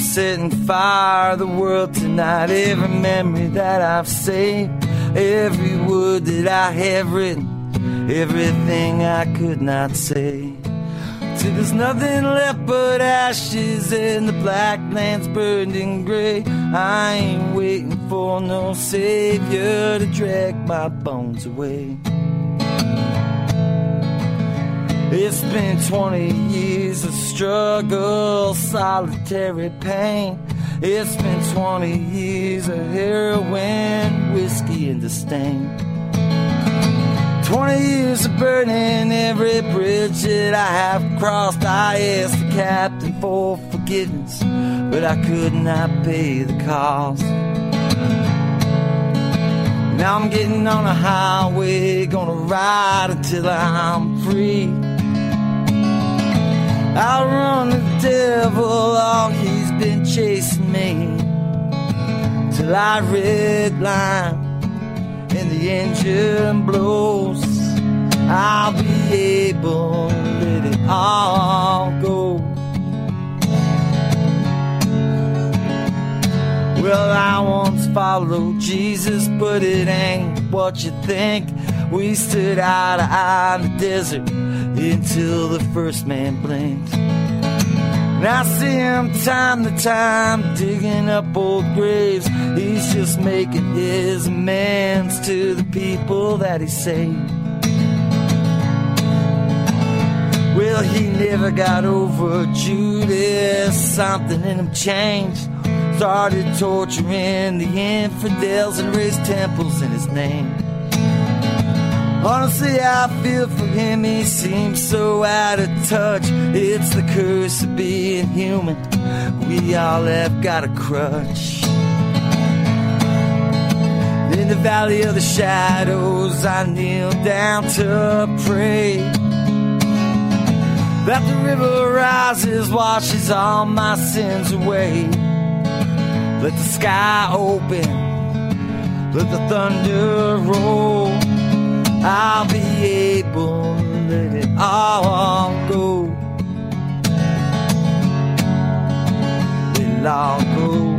setting 0.00 0.50
fire 0.50 1.36
the 1.36 1.46
world 1.46 1.94
tonight. 1.94 2.50
Every 2.50 2.88
memory 2.88 3.48
that 3.48 3.82
I've 3.82 4.08
saved, 4.08 4.84
every 5.16 5.76
word 5.76 6.24
that 6.24 6.48
I 6.48 6.72
have 6.72 7.12
written, 7.12 8.10
everything 8.10 9.02
I 9.02 9.32
could 9.36 9.60
not 9.60 9.94
say. 9.96 10.54
Till 11.38 11.54
there's 11.54 11.72
nothing 11.72 12.24
left 12.24 12.66
but 12.66 13.00
ashes 13.00 13.92
and 13.92 14.28
the 14.28 14.32
black 14.32 14.78
land's 14.92 15.28
burned 15.28 15.74
in 15.74 16.04
gray. 16.04 16.44
I 16.74 17.14
ain't 17.14 17.54
waiting 17.54 18.08
for 18.08 18.40
no 18.40 18.74
savior 18.74 19.98
to 19.98 20.06
drag 20.06 20.54
my 20.66 20.88
bones 20.88 21.46
away. 21.46 21.96
It's 25.12 25.40
been 25.42 25.76
20 25.82 26.32
years 26.50 27.04
of 27.04 27.12
struggle, 27.12 28.54
solitary 28.54 29.70
pain. 29.80 30.38
It's 30.80 31.16
been 31.16 31.42
20 31.52 31.98
years 31.98 32.68
of 32.68 32.78
heroin, 32.92 34.34
whiskey, 34.34 34.88
and 34.88 35.00
disdain. 35.00 35.76
20 37.44 37.84
years 37.84 38.24
of 38.24 38.38
burning 38.38 39.10
every 39.10 39.62
bridge 39.72 40.22
that 40.22 40.54
I 40.54 40.66
have 40.66 41.18
crossed. 41.18 41.64
I 41.64 41.98
asked 41.98 42.38
the 42.38 42.54
captain 42.54 43.20
for 43.20 43.56
forgiveness, 43.72 44.38
but 44.92 45.02
I 45.02 45.20
could 45.26 45.54
not 45.54 46.04
pay 46.04 46.44
the 46.44 46.64
cost. 46.64 47.24
Now 49.98 50.20
I'm 50.20 50.30
getting 50.30 50.68
on 50.68 50.86
a 50.86 50.94
highway, 50.94 52.06
gonna 52.06 52.32
ride 52.32 53.08
until 53.10 53.48
I'm 53.48 54.22
free. 54.22 54.89
I'll 56.96 57.26
run 57.26 57.70
the 57.70 57.98
devil, 58.02 58.64
oh, 58.64 59.30
he's 59.30 59.70
been 59.72 60.04
chasing 60.04 60.72
me 60.72 61.16
till 62.56 62.74
I 62.74 63.00
red 63.00 63.80
line 63.80 64.34
and 65.30 65.50
the 65.50 65.70
engine 65.70 66.66
blows. 66.66 67.44
I'll 68.28 68.72
be 68.72 69.12
able 69.12 70.08
to 70.08 70.16
let 70.40 70.64
it 70.66 70.80
all 70.88 71.90
go. 72.02 72.34
Well, 76.82 77.12
I 77.12 77.38
once 77.40 77.86
followed 77.94 78.58
Jesus, 78.60 79.28
but 79.28 79.62
it 79.62 79.86
ain't 79.86 80.50
what 80.50 80.82
you 80.82 80.90
think. 81.02 81.48
We 81.92 82.14
stood 82.14 82.56
to 82.56 82.62
eye 82.62 83.58
in 83.60 83.72
the 83.72 83.78
desert 83.78 84.49
until 84.80 85.48
the 85.48 85.60
first 85.74 86.06
man 86.06 86.40
blinked. 86.40 86.94
And 86.94 88.28
I 88.28 88.42
see 88.44 88.66
him 88.66 89.12
time 89.24 89.64
to 89.64 89.82
time 89.82 90.54
digging 90.54 91.08
up 91.08 91.36
old 91.36 91.64
graves. 91.74 92.26
He's 92.56 92.92
just 92.92 93.20
making 93.20 93.74
his 93.74 94.26
amends 94.26 95.26
to 95.26 95.54
the 95.54 95.64
people 95.64 96.38
that 96.38 96.60
he 96.60 96.66
saved. 96.66 97.30
Well, 100.56 100.82
he 100.82 101.08
never 101.08 101.50
got 101.50 101.84
over 101.84 102.44
Judas. 102.52 103.94
Something 103.94 104.42
in 104.42 104.58
him 104.58 104.72
changed. 104.74 105.48
Started 105.96 106.58
torturing 106.58 107.58
the 107.58 107.70
infidels 107.74 108.78
and 108.78 108.94
raised 108.94 109.24
temples 109.24 109.80
in 109.80 109.90
his 109.90 110.06
name. 110.08 110.69
Honestly, 112.22 112.78
I 112.78 113.08
feel 113.22 113.48
for 113.48 113.66
him, 113.66 114.04
he 114.04 114.24
seems 114.24 114.86
so 114.86 115.24
out 115.24 115.58
of 115.58 115.68
touch. 115.88 116.24
It's 116.24 116.94
the 116.94 117.02
curse 117.14 117.62
of 117.62 117.76
being 117.76 118.26
human. 118.28 118.76
We 119.48 119.74
all 119.74 120.04
have 120.04 120.42
got 120.42 120.64
a 120.64 120.68
crutch. 120.68 121.64
In 124.38 124.48
the 124.48 124.58
valley 124.62 125.00
of 125.02 125.14
the 125.14 125.22
shadows, 125.22 126.44
I 126.44 126.66
kneel 126.66 127.10
down 127.24 127.62
to 127.78 128.26
pray. 128.44 128.98
That 131.06 131.26
the 131.26 131.36
river 131.42 131.90
rises, 131.94 132.70
washes 132.70 133.30
all 133.30 133.64
my 133.64 133.96
sins 133.96 134.52
away. 134.52 135.04
Let 136.42 136.52
the 136.52 136.64
sky 136.64 137.30
open, 137.32 139.12
let 139.14 139.30
the 139.30 139.38
thunder 139.48 140.36
roll. 140.36 141.29
I'll 142.02 142.48
be 142.48 142.58
able 142.58 143.76
to 143.76 144.08
let 144.08 144.34
it 144.34 144.48
all 144.58 145.52
go. 145.68 146.04
Let 149.74 149.80
it 149.80 150.06
all 150.06 150.40
go. 150.56 150.89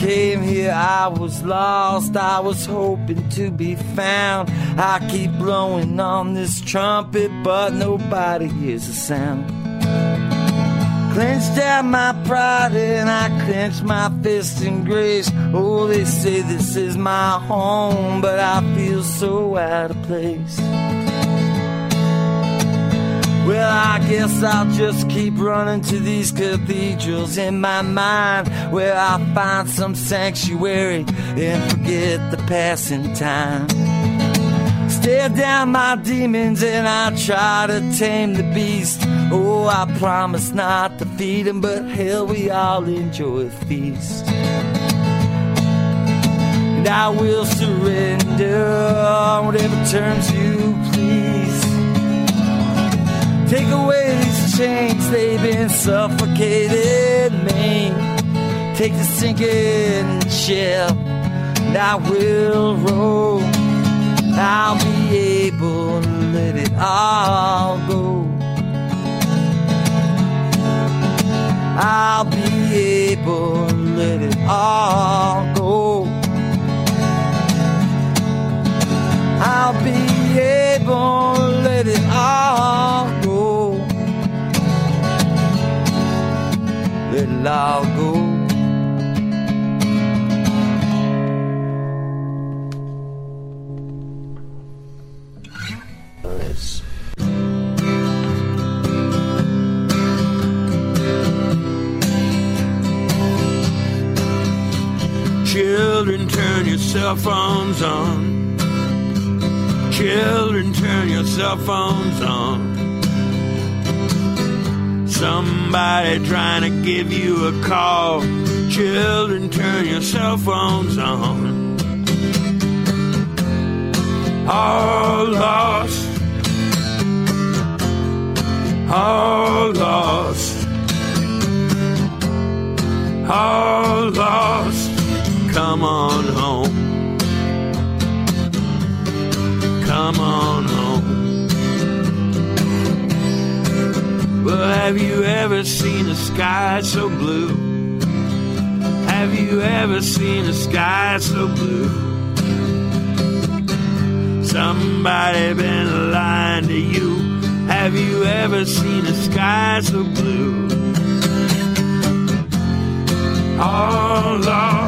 Came 0.00 0.42
here, 0.42 0.72
I 0.72 1.08
was 1.08 1.42
lost. 1.42 2.16
I 2.16 2.40
was 2.40 2.64
hoping 2.64 3.28
to 3.30 3.50
be 3.50 3.74
found. 3.74 4.48
I 4.80 5.06
keep 5.10 5.30
blowing 5.32 6.00
on 6.00 6.32
this 6.32 6.60
trumpet, 6.60 7.30
but 7.44 7.74
nobody 7.74 8.48
hears 8.48 8.88
a 8.88 8.94
sound. 8.94 9.46
Clenched 11.12 11.58
out 11.58 11.84
my 11.84 12.12
pride 12.24 12.74
and 12.74 13.10
I 13.10 13.28
clenched 13.44 13.82
my 13.82 14.10
fist 14.22 14.62
in 14.62 14.84
grace. 14.84 15.30
Oh, 15.52 15.86
they 15.86 16.04
say 16.04 16.40
this 16.40 16.76
is 16.76 16.96
my 16.96 17.32
home, 17.40 18.22
but 18.22 18.38
I 18.38 18.60
feel 18.74 19.02
so 19.02 19.56
out 19.56 19.90
of 19.90 20.02
place. 20.04 20.58
Well, 23.46 23.70
I 23.70 23.98
guess 24.08 24.42
I'll 24.42 24.70
just 24.72 25.08
keep 25.08 25.34
running 25.36 25.80
to 25.82 25.98
these 25.98 26.30
cathedrals 26.30 27.38
in 27.38 27.60
my 27.60 27.82
mind 27.82 28.48
where 28.72 28.96
I 28.96 29.18
find 29.34 29.68
some 29.68 29.94
sanctuary 29.94 31.04
and 31.08 31.72
forget 31.72 32.30
the 32.30 32.36
passing 32.46 33.12
time. 33.14 33.68
Stay 34.90 35.16
Tear 35.16 35.28
down 35.30 35.72
my 35.72 35.96
demons 35.96 36.62
and 36.62 36.86
I 36.86 37.16
try 37.16 37.66
to 37.68 37.80
tame 37.98 38.34
the 38.34 38.42
beast. 38.54 39.00
Oh, 39.32 39.66
I 39.66 39.86
promise 39.98 40.52
not 40.52 40.98
to 40.98 41.06
feed 41.06 41.46
him, 41.46 41.60
but 41.60 41.84
hell, 41.84 42.26
we 42.26 42.50
all 42.50 42.84
enjoy 42.84 43.46
a 43.46 43.50
feast. 43.50 44.26
And 46.76 46.88
I 46.88 47.08
will 47.08 47.46
surrender 47.46 48.66
on 48.66 49.46
whatever 49.46 49.84
terms 49.86 50.30
you 50.32 50.76
please. 50.92 51.29
Take 53.50 53.66
away 53.66 54.16
these 54.22 54.56
chains, 54.56 55.10
they've 55.10 55.42
been 55.42 55.68
suffocating 55.68 57.44
me. 57.46 57.90
Take 58.76 58.92
the 58.92 59.02
sinking 59.02 60.28
ship, 60.30 60.92
and 61.58 61.76
I 61.76 61.96
will 61.96 62.76
roll. 62.76 63.42
I'll 64.34 64.78
be 64.78 65.16
able 65.46 66.00
to 66.00 66.08
let 66.32 66.54
it 66.54 66.72
all 66.78 67.76
go. 67.88 68.24
I'll 71.76 72.26
be 72.26 72.74
able 73.10 73.66
to 73.66 73.74
let 73.74 74.22
it 74.22 74.38
all 74.48 75.09
All 87.50 87.82
go. 87.82 88.12
Children, 105.44 106.28
turn 106.28 106.66
your 106.66 106.78
cell 106.78 107.16
phones 107.16 107.82
on. 107.82 108.56
Children, 109.90 110.72
turn 110.72 111.08
your 111.08 111.24
cell 111.24 111.56
phones 111.56 112.20
on. 112.20 112.69
Somebody 115.20 116.24
trying 116.26 116.62
to 116.62 116.82
give 116.82 117.12
you 117.12 117.48
a 117.48 117.62
call. 117.62 118.22
Children, 118.70 119.50
turn 119.50 119.84
your 119.84 120.00
cell 120.00 120.38
phones 120.38 120.96
on. 120.96 121.78
All 124.48 125.26
lost. 125.30 126.08
All 128.90 129.72
lost. 129.74 130.66
All 133.28 134.10
lost. 134.12 134.90
Come 135.52 135.84
on 135.84 136.24
home. 136.28 137.18
Come 139.84 140.18
on 140.18 140.64
home. 140.64 140.89
Well, 144.44 144.56
have 144.56 144.96
you 144.96 145.22
ever 145.22 145.64
seen 145.64 146.08
a 146.08 146.14
sky 146.14 146.80
so 146.80 147.10
blue? 147.10 147.48
Have 149.06 149.34
you 149.34 149.60
ever 149.60 150.00
seen 150.00 150.46
a 150.46 150.54
sky 150.54 151.18
so 151.18 151.46
blue? 151.46 151.88
Somebody 154.42 155.54
been 155.54 156.10
lying 156.10 156.66
to 156.68 156.78
you. 156.78 157.18
Have 157.66 157.94
you 157.94 158.24
ever 158.24 158.64
seen 158.64 159.04
a 159.04 159.14
sky 159.14 159.80
so 159.82 160.04
blue? 160.04 160.68
All 163.60 164.38
lost 164.38 164.79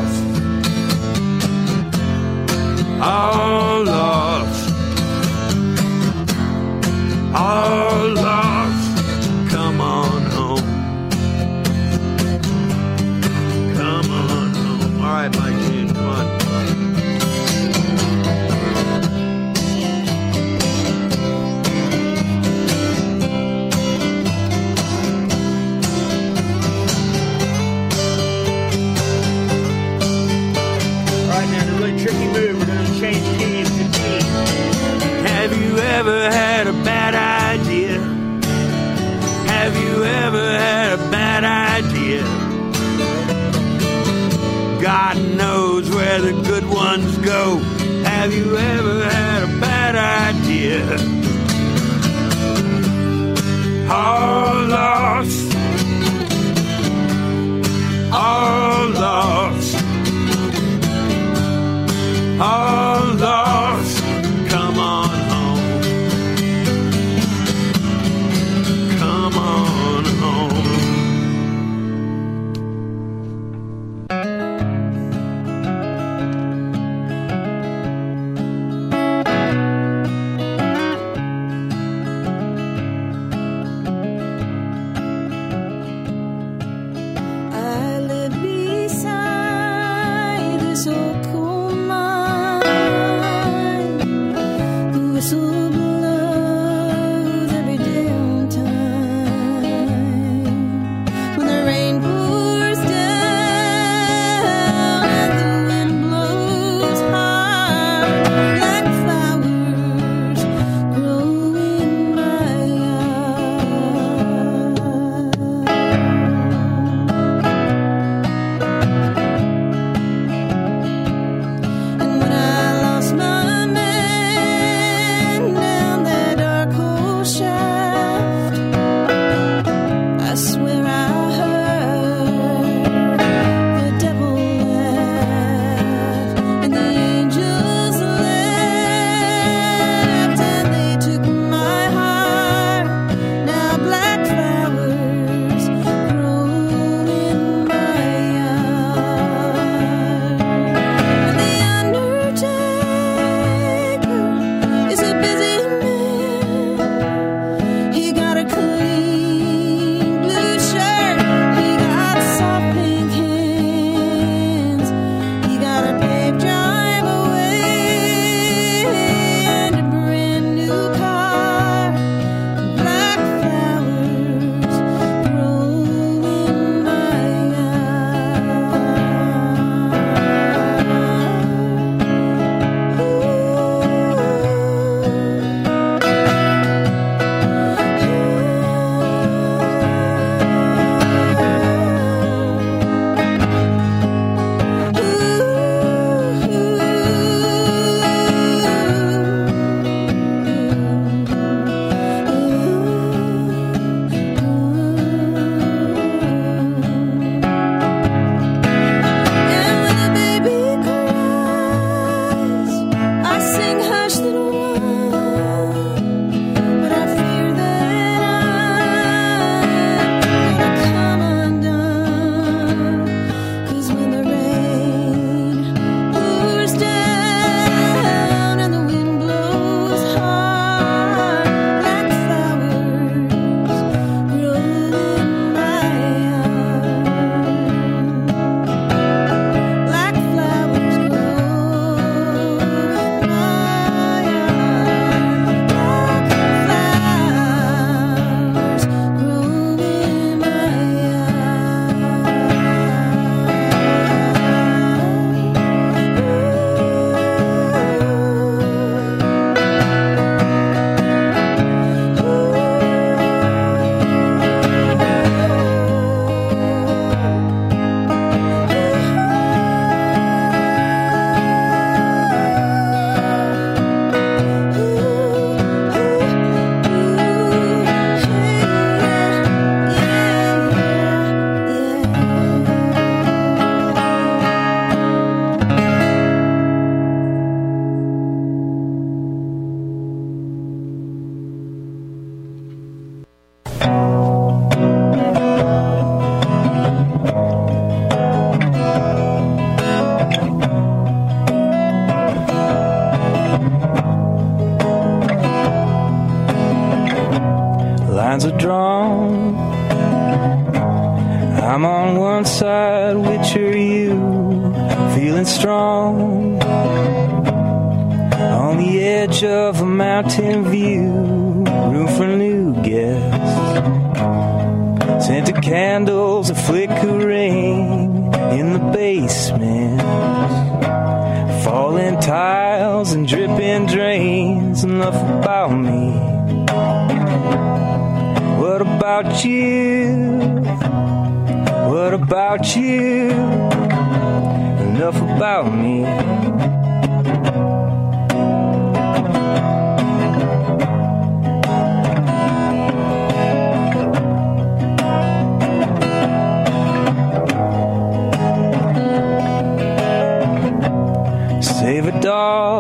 Oh. 362.35 362.72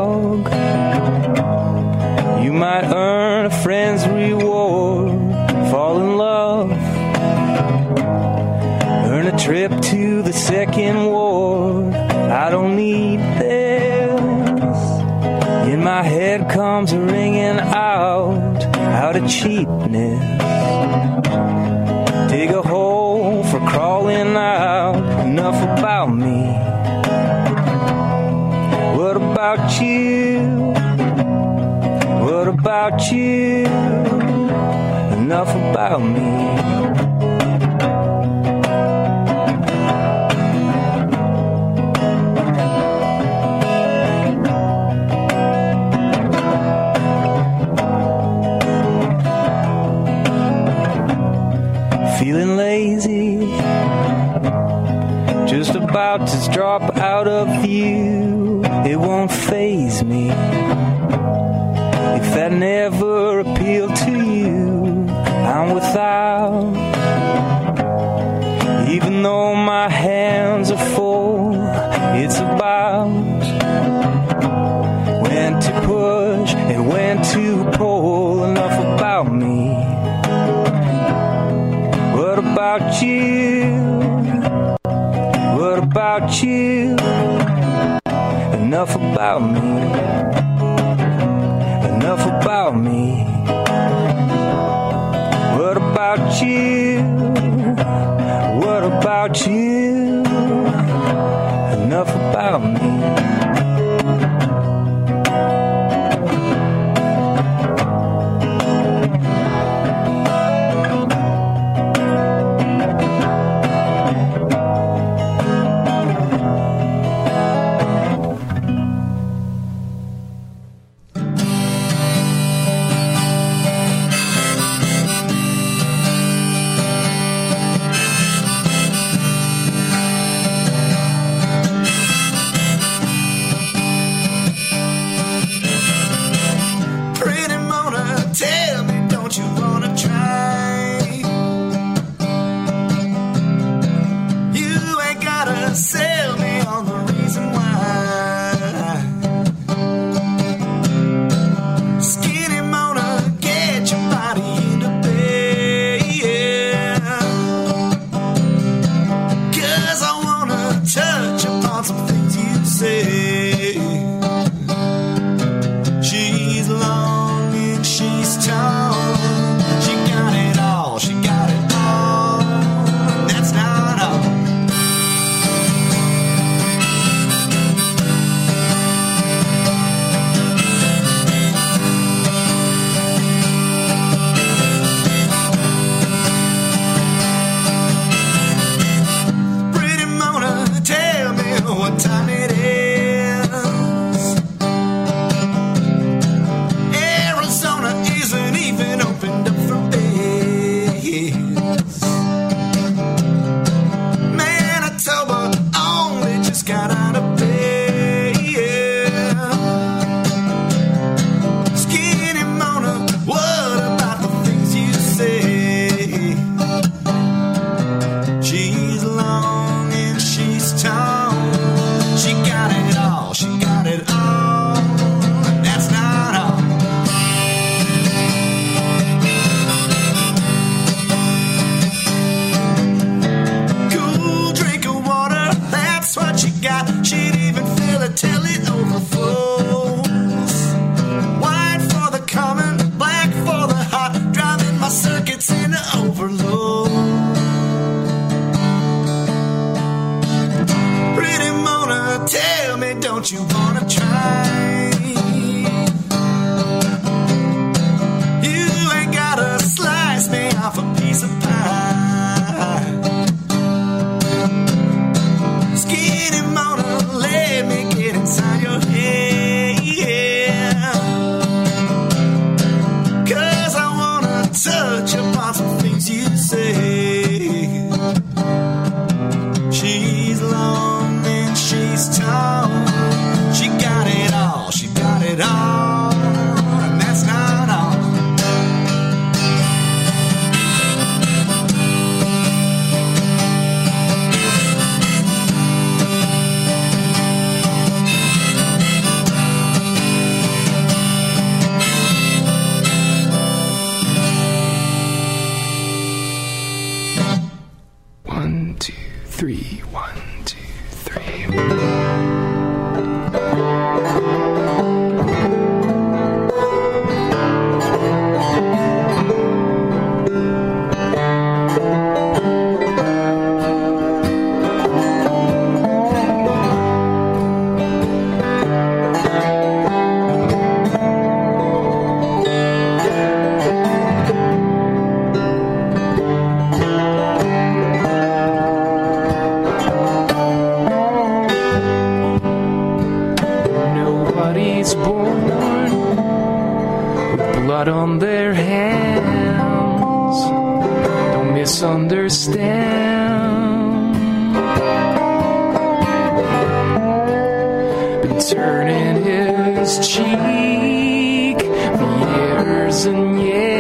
about 35.93 36.09
me. 36.09 36.53
feeling 52.18 52.57
lazy. 52.57 53.40
Just 55.47 55.74
about 55.74 56.26
to 56.26 56.51
drop 56.53 56.97
out 56.97 57.28
of 57.28 57.49
view, 57.62 58.62
it 58.86 58.99
won't 58.99 59.30
phase 59.30 60.03
me. 60.03 60.30
If 62.18 62.34
that 62.34 62.53
never 62.53 63.40
appealed 63.40 63.95
to 63.97 64.01
you. 86.53 86.96
Enough 88.59 88.94
about 88.96 89.40
me. 89.40 89.72
Enough 91.90 92.24
about 92.26 92.72
me. 92.76 93.24
What 95.59 95.76
about 95.76 96.42
you? 96.42 97.03
What 98.62 98.82
about 98.84 99.46
you? 99.46 100.22
Enough 101.76 102.11
about 102.14 102.62
me. 102.62 103.41
Turning 358.41 359.24
his 359.24 359.99
cheek. 360.09 361.59
For 361.59 362.12
years 362.37 363.05
and 363.05 363.41
years, 363.41 363.72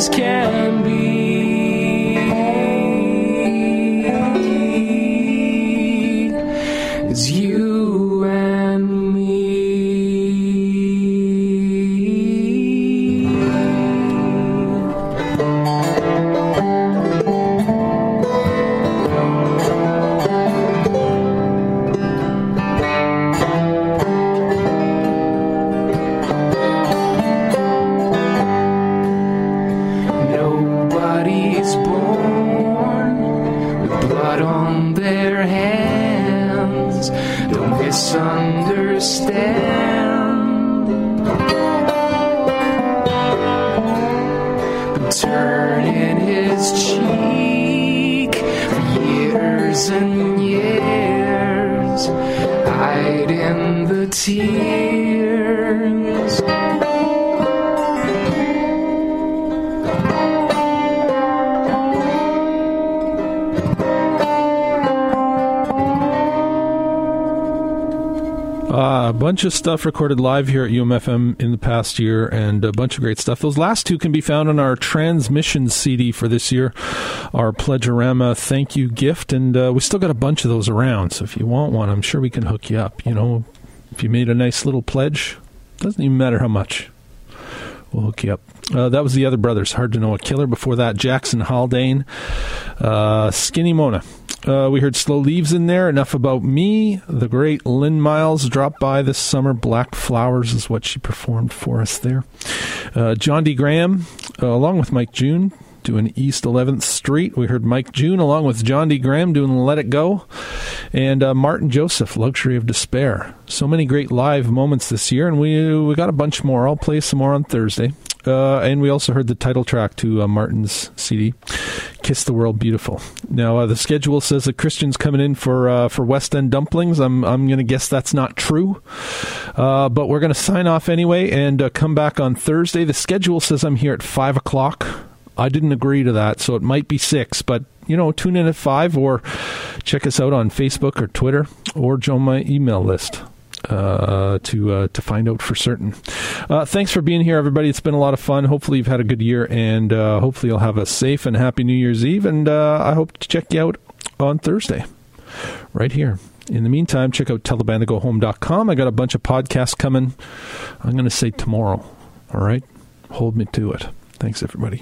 as 0.00 0.08
bunch 69.40 69.54
of 69.54 69.54
stuff 69.54 69.86
recorded 69.86 70.20
live 70.20 70.48
here 70.48 70.66
at 70.66 70.70
UMFM 70.70 71.40
in 71.40 71.50
the 71.50 71.56
past 71.56 71.98
year, 71.98 72.28
and 72.28 72.62
a 72.62 72.72
bunch 72.72 72.98
of 72.98 73.02
great 73.02 73.18
stuff. 73.18 73.40
Those 73.40 73.56
last 73.56 73.86
two 73.86 73.96
can 73.96 74.12
be 74.12 74.20
found 74.20 74.50
on 74.50 74.58
our 74.58 74.76
transmission 74.76 75.70
CD 75.70 76.12
for 76.12 76.28
this 76.28 76.52
year, 76.52 76.74
our 77.32 77.50
Pledgeorama 77.50 78.36
thank 78.36 78.76
you 78.76 78.90
gift, 78.90 79.32
and 79.32 79.56
uh, 79.56 79.72
we 79.72 79.80
still 79.80 79.98
got 79.98 80.10
a 80.10 80.14
bunch 80.14 80.44
of 80.44 80.50
those 80.50 80.68
around. 80.68 81.14
So 81.14 81.24
if 81.24 81.38
you 81.38 81.46
want 81.46 81.72
one, 81.72 81.88
I'm 81.88 82.02
sure 82.02 82.20
we 82.20 82.28
can 82.28 82.42
hook 82.42 82.68
you 82.68 82.76
up. 82.76 83.06
You 83.06 83.14
know, 83.14 83.46
if 83.92 84.02
you 84.02 84.10
made 84.10 84.28
a 84.28 84.34
nice 84.34 84.66
little 84.66 84.82
pledge, 84.82 85.38
doesn't 85.78 86.02
even 86.02 86.18
matter 86.18 86.40
how 86.40 86.48
much. 86.48 86.90
We'll 87.92 88.04
hook 88.04 88.22
you 88.24 88.34
up. 88.34 88.42
Uh, 88.74 88.90
that 88.90 89.02
was 89.02 89.14
the 89.14 89.24
other 89.24 89.38
brothers. 89.38 89.72
Hard 89.72 89.94
to 89.94 89.98
know 89.98 90.12
a 90.12 90.18
killer. 90.18 90.46
Before 90.46 90.76
that, 90.76 90.98
Jackson 90.98 91.40
Haldane, 91.40 92.04
uh, 92.78 93.30
Skinny 93.30 93.72
Mona. 93.72 94.02
Uh, 94.46 94.70
we 94.70 94.80
heard 94.80 94.96
Slow 94.96 95.18
Leaves 95.18 95.52
in 95.52 95.66
there. 95.66 95.88
Enough 95.88 96.14
about 96.14 96.42
me. 96.42 97.02
The 97.06 97.28
great 97.28 97.66
Lynn 97.66 98.00
Miles 98.00 98.48
dropped 98.48 98.80
by 98.80 99.02
this 99.02 99.18
summer. 99.18 99.52
Black 99.52 99.94
Flowers 99.94 100.54
is 100.54 100.70
what 100.70 100.84
she 100.84 100.98
performed 100.98 101.52
for 101.52 101.82
us 101.82 101.98
there. 101.98 102.24
Uh, 102.94 103.14
John 103.14 103.44
D. 103.44 103.54
Graham, 103.54 104.06
uh, 104.42 104.46
along 104.46 104.78
with 104.78 104.92
Mike 104.92 105.12
June, 105.12 105.52
doing 105.82 106.12
East 106.16 106.44
11th 106.44 106.82
Street. 106.82 107.36
We 107.36 107.48
heard 107.48 107.64
Mike 107.64 107.92
June 107.92 108.18
along 108.18 108.44
with 108.44 108.64
John 108.64 108.88
D. 108.88 108.98
Graham 108.98 109.34
doing 109.34 109.58
Let 109.58 109.78
It 109.78 109.90
Go. 109.90 110.24
And 110.92 111.22
uh, 111.22 111.34
Martyn 111.34 111.68
Joseph, 111.68 112.16
Luxury 112.16 112.56
of 112.56 112.66
Despair. 112.66 113.34
So 113.46 113.68
many 113.68 113.84
great 113.84 114.10
live 114.10 114.50
moments 114.50 114.88
this 114.88 115.12
year, 115.12 115.28
and 115.28 115.38
we, 115.38 115.78
we 115.82 115.94
got 115.94 116.08
a 116.08 116.12
bunch 116.12 116.42
more. 116.42 116.66
I'll 116.66 116.76
play 116.76 117.00
some 117.00 117.18
more 117.18 117.34
on 117.34 117.44
Thursday. 117.44 117.92
Uh, 118.26 118.58
and 118.58 118.80
we 118.80 118.90
also 118.90 119.12
heard 119.12 119.26
the 119.26 119.34
title 119.34 119.64
track 119.64 119.96
to 119.96 120.22
uh, 120.22 120.26
Martyn's 120.26 120.90
CD, 120.96 121.34
"Kiss 122.02 122.24
the 122.24 122.32
World 122.32 122.58
Beautiful." 122.58 123.00
Now 123.28 123.58
uh, 123.58 123.66
the 123.66 123.76
schedule 123.76 124.20
says 124.20 124.44
that 124.44 124.58
Christian's 124.58 124.96
coming 124.96 125.20
in 125.20 125.34
for 125.34 125.68
uh, 125.68 125.88
for 125.88 126.04
West 126.04 126.34
End 126.34 126.50
dumplings. 126.50 126.98
I'm 126.98 127.24
I'm 127.24 127.46
going 127.46 127.58
to 127.58 127.64
guess 127.64 127.88
that's 127.88 128.12
not 128.12 128.36
true, 128.36 128.82
uh, 129.56 129.88
but 129.88 130.08
we're 130.08 130.20
going 130.20 130.32
to 130.32 130.38
sign 130.38 130.66
off 130.66 130.88
anyway 130.88 131.30
and 131.30 131.62
uh, 131.62 131.70
come 131.70 131.94
back 131.94 132.20
on 132.20 132.34
Thursday. 132.34 132.84
The 132.84 132.94
schedule 132.94 133.40
says 133.40 133.64
I'm 133.64 133.76
here 133.76 133.94
at 133.94 134.02
five 134.02 134.36
o'clock. 134.36 134.86
I 135.38 135.48
didn't 135.48 135.72
agree 135.72 136.02
to 136.02 136.12
that, 136.12 136.40
so 136.40 136.54
it 136.54 136.62
might 136.62 136.88
be 136.88 136.98
six, 136.98 137.40
but 137.40 137.64
you 137.86 137.96
know, 137.96 138.12
tune 138.12 138.36
in 138.36 138.46
at 138.46 138.56
five 138.56 138.98
or 138.98 139.22
check 139.82 140.06
us 140.06 140.20
out 140.20 140.34
on 140.34 140.50
Facebook 140.50 141.00
or 141.00 141.06
Twitter 141.06 141.46
or 141.74 141.96
join 141.96 142.20
my 142.22 142.42
email 142.42 142.84
list 142.84 143.22
uh, 143.70 144.38
to 144.42 144.72
uh, 144.72 144.88
to 144.92 145.02
find 145.02 145.28
out 145.28 145.42
for 145.42 145.54
certain. 145.54 145.94
Uh, 146.48 146.64
thanks 146.64 146.92
for 146.92 147.02
being 147.02 147.22
here, 147.22 147.38
everybody. 147.38 147.68
It's 147.68 147.80
been 147.80 147.94
a 147.94 147.98
lot 147.98 148.14
of 148.14 148.20
fun. 148.20 148.44
Hopefully, 148.44 148.78
you've 148.78 148.86
had 148.86 149.00
a 149.00 149.04
good 149.04 149.22
year, 149.22 149.46
and 149.50 149.92
uh, 149.92 150.20
hopefully, 150.20 150.50
you'll 150.50 150.60
have 150.60 150.76
a 150.78 150.86
safe 150.86 151.26
and 151.26 151.36
happy 151.36 151.64
New 151.64 151.74
Year's 151.74 152.04
Eve. 152.04 152.26
And 152.26 152.48
uh, 152.48 152.80
I 152.82 152.94
hope 152.94 153.16
to 153.18 153.28
check 153.28 153.52
you 153.52 153.60
out 153.60 153.76
on 154.18 154.38
Thursday, 154.38 154.84
right 155.72 155.92
here. 155.92 156.18
In 156.48 156.64
the 156.64 156.70
meantime, 156.70 157.12
check 157.12 157.30
out 157.30 157.42
tellthebandtogohome.com. 157.42 158.70
I 158.70 158.74
got 158.74 158.88
a 158.88 158.92
bunch 158.92 159.14
of 159.14 159.22
podcasts 159.22 159.76
coming. 159.76 160.14
I'm 160.82 160.92
going 160.92 161.04
to 161.04 161.10
say 161.10 161.30
tomorrow. 161.30 161.84
All 162.32 162.40
right, 162.40 162.64
hold 163.10 163.36
me 163.36 163.44
to 163.46 163.72
it. 163.72 163.86
Thanks, 164.14 164.42
everybody. 164.42 164.78